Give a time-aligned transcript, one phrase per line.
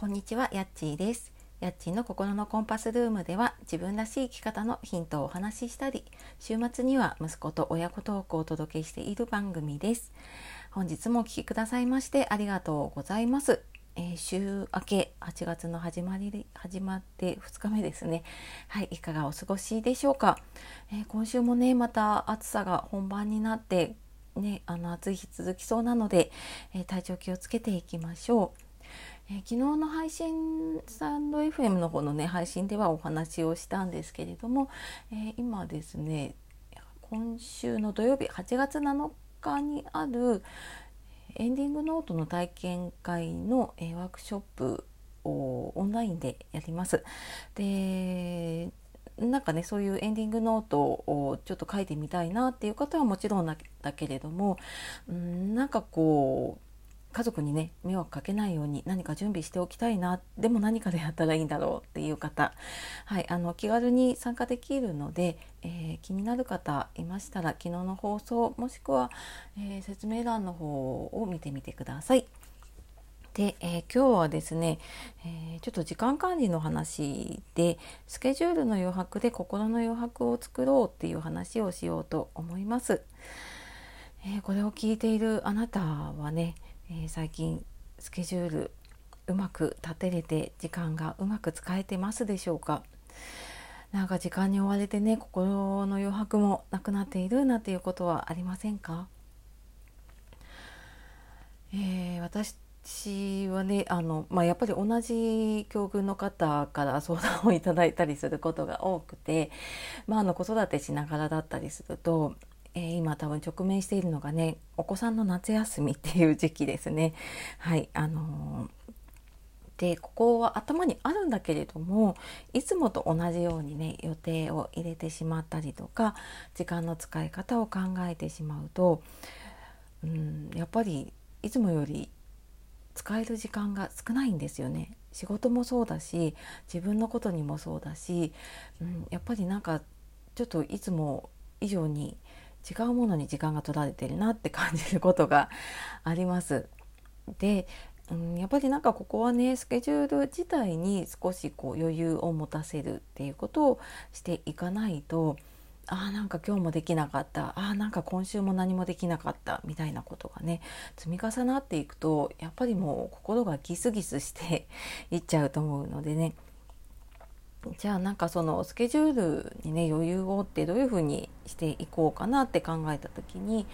[0.00, 1.30] こんにちは、やっちーです。
[1.60, 6.06] やっちーの心のコンパスルームでは自分らしい生き方のヒントをお話ししたり、
[6.38, 10.10] 週末には息子と親子トークをお届けしている番組です。
[10.70, 13.62] 本日もお聴きくださいましてありがとうございます。
[13.94, 18.22] えー週明け8月の始まり始まって2日目ですね。
[18.68, 20.38] はい、いかがお過ごしでしょうか。
[20.90, 23.96] えー今週もね、また暑さが本番になって
[24.34, 26.32] ね、あの暑い日続きそうなので、
[26.72, 28.69] えー体調気をつけていきましょう。
[29.32, 34.68] えー昨日の配信スタンド FM の方のね配信ではお話をしたんですけれども、
[35.12, 36.34] えー今ですね
[37.00, 40.42] 今週の土曜日8月7日にある
[41.36, 44.84] エンディングノートの体験会の、えーワークショップ
[45.22, 47.04] をオンラインでやります。
[47.54, 48.72] で
[49.16, 54.56] なんかねそういうエンディングノートをちょっと書いてみたいなっていう方はもちろんだけれども
[55.08, 56.69] うんなんかこう
[57.12, 62.52] 家族にね迷惑かけないように何か準備しておきたいなでも何かでやったらいいんだろうっていう方、
[63.04, 69.10] はい、あの気軽に参加できるので、えー気になる方いましたら昨日の放送もしくは、
[69.58, 70.66] えー説明欄の方
[71.12, 72.26] を見てみてください。
[73.34, 74.78] で、えー今日はですね、
[75.24, 83.02] えーちょっと時間管理の話でスケジュールの余白で心の余白を作ろうっていう話をしようと思います。
[84.24, 86.54] えこれを聞いているあなたはね、
[86.92, 87.64] えー最近
[88.00, 88.70] スケジュール
[89.28, 92.82] うまく立てれて時間がうまく使えてますでしょうか？
[93.92, 99.06] なんか時間に追われてね心の余白もなくなっているなんていうことはありませんか、
[101.72, 102.56] えー私
[103.48, 109.50] はねあの、まあ、やっぱり同じ境遇の方から相談をいただいたりすることが多くて、
[110.08, 112.34] まあ、あの子育てしながらだったりすると、
[112.74, 117.14] えー今多分直面しているのがねお子さんの夏休みっていう時期ですね。
[117.58, 118.70] はいあのー
[119.76, 122.14] でここは頭にあるんだけれども
[122.52, 126.14] いつもと同じようにね予定を入れてしまったりとか
[126.54, 129.00] 時間の使い方を考えてしまうと、
[130.04, 132.10] うん、やっぱりいつもより
[132.94, 136.34] 使える時間が少ないんですよね仕事もそうだし
[136.72, 138.34] 自分のことにもそうだし、
[138.82, 139.80] うん、やっぱりなんか
[140.34, 141.30] ちょっといつも
[141.60, 142.16] 以上に
[142.68, 145.48] 違うものに時間が取られてるなって感じることが
[146.04, 146.68] あります。
[147.38, 147.66] で、
[148.10, 153.80] うん、やっぱりなんかここはねスケジュール自体に少しこう余裕を持たせるっていうことを
[154.12, 155.36] していかないと
[155.86, 160.60] あーなんか今日もできなかったあーなんか今週も何もできなかったみたいなことがね
[160.96, 164.66] 積み重なっていくとやっぱりもう心がギスギスして
[165.10, 166.34] いっちゃうと思うのでね
[167.78, 173.66] じゃあなんかそのスケジュールにね余裕をってどういうふうにしていこうかなって考えた時に、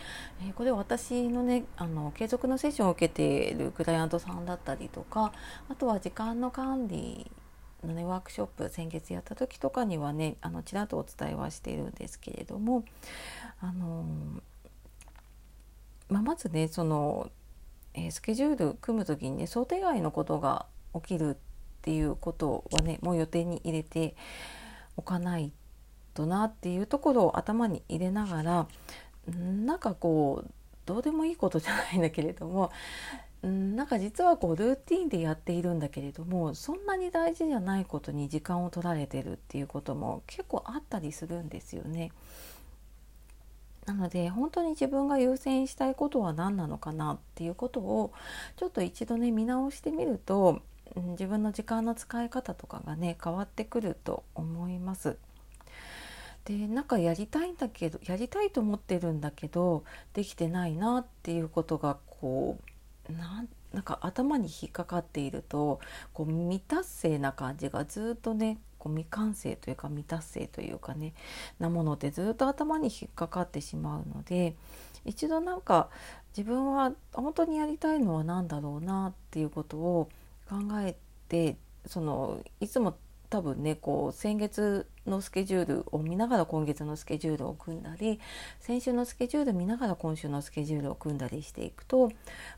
[0.45, 5.33] えーこれ私のねあの継続のセッションを受けているクライアントさんだったりとか
[5.69, 7.31] あとは時間の管理
[7.85, 12.85] のねワークショップ先月やった時とかにはねあのちらっとお伝えはしているんですけれども
[13.61, 14.05] あの
[16.09, 17.31] まあ、まずねその、
[17.95, 21.37] えースケジュール組む時にね想定外のことが起きる
[21.87, 24.17] っていうことはねもう予定に入れて
[24.97, 25.53] おかない
[26.15, 28.67] となっていうところを頭に入れながら
[29.33, 30.51] んなんかこう
[30.85, 32.73] どうでもいいことじゃないんだけれども
[33.47, 42.11] んなんか実はこうルーティンでやっているんだけれどもそんなに大事じゃないことに時間を取られてるっていうことも結構あったりするんですよね。
[43.85, 48.13] なので本当に自分が優先したいことは何なのかなっていうことを
[48.57, 50.61] ちょっと一度ね見直してみると
[50.95, 55.17] 自分の時間の使い方とかがね変わってくると思います。
[56.45, 59.83] でなんかやりたいんだけどやりたいと思ってるんだけど
[60.15, 62.57] できてないなっていうことがこ
[63.11, 65.81] うなんなんか頭に引っかかっていると
[66.15, 71.15] こう未達成な感じがずっとねこう未完成というか未達成というかね
[71.59, 74.55] なものでずっと頭に引っかかってしまうので
[75.05, 75.89] 一度なんか
[76.37, 80.09] 自分は本当にやりたいのは何だろうなっていうことを
[80.49, 80.97] 考え
[81.29, 81.57] て
[81.87, 82.97] そのいつも
[83.29, 88.21] 多分ねこう先月のスケジュールを見ながら今月のスケジュールを組んだり
[88.61, 92.11] 先週のスケジュール見ながら今週のスケジュールを組んだりしていくと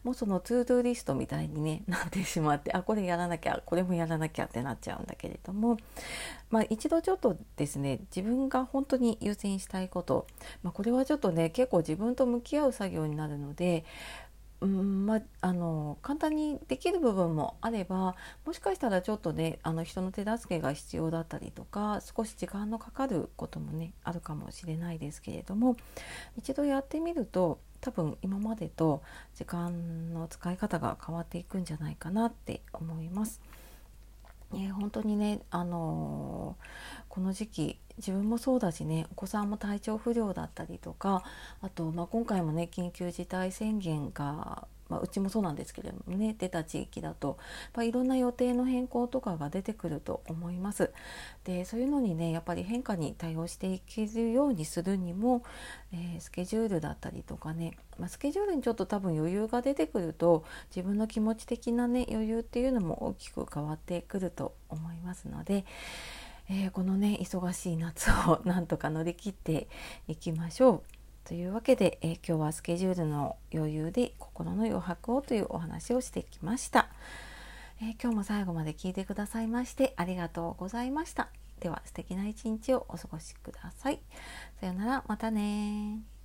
[0.04, 5.78] もうその to do list みたいに、ね、 なってしまってあこれやらなきゃこれもやらなきゃってなっちゃうんだけれども、
[6.50, 10.26] まあ、一度ちょっとですね自分が本当に優先したいこと、
[10.62, 13.84] まあ、これはちょっとね結構自分と向き合う作業になるので
[14.60, 25.76] うんまあ、の簡単にできる部分もあればもしかしたらちょっとねあの人の手助けが必要だったりとか少し時間のかかることもねあるかもしれないですけれども
[26.36, 29.02] 一度やってみると多分今までと
[29.36, 33.40] 時間の使い方が変わっていくんじゃないかなって思います。
[34.52, 41.22] えー、本当にね、あのー、この時期自分もそうだしねお子さんも体調不良だったりとか
[41.60, 47.38] あと、まあ、今回もね緊急事態宣言がまあ、うちもそうなんですけれどもね出た地域だと
[47.76, 50.90] やいろんな予定の変更とかが出てくると思います。
[51.44, 55.42] でそういうのにねやっぱり変化に対応していけるようにするにも、
[55.92, 60.44] えー、スケジュールだったりとかね、まあ、スケジュールにちょっと多分余裕が出てくると
[60.74, 65.64] 自分の気持ち的なね余裕っていうのも大きく変わってくると思いますので。
[66.50, 69.68] えー、このね忙しい夏をなんとか乗り切って
[70.06, 70.97] いきましょう。
[71.28, 76.88] というわけで、えー、今日はスケジュールの余裕で心の余白をというお話をしてきました、
[77.82, 81.28] えー、今日も最後まで聞いてくださいましてありがとうございました。
[81.60, 84.00] では素敵な一日をお過ごしください。
[84.58, 85.04] さようなら。
[85.06, 86.17] またね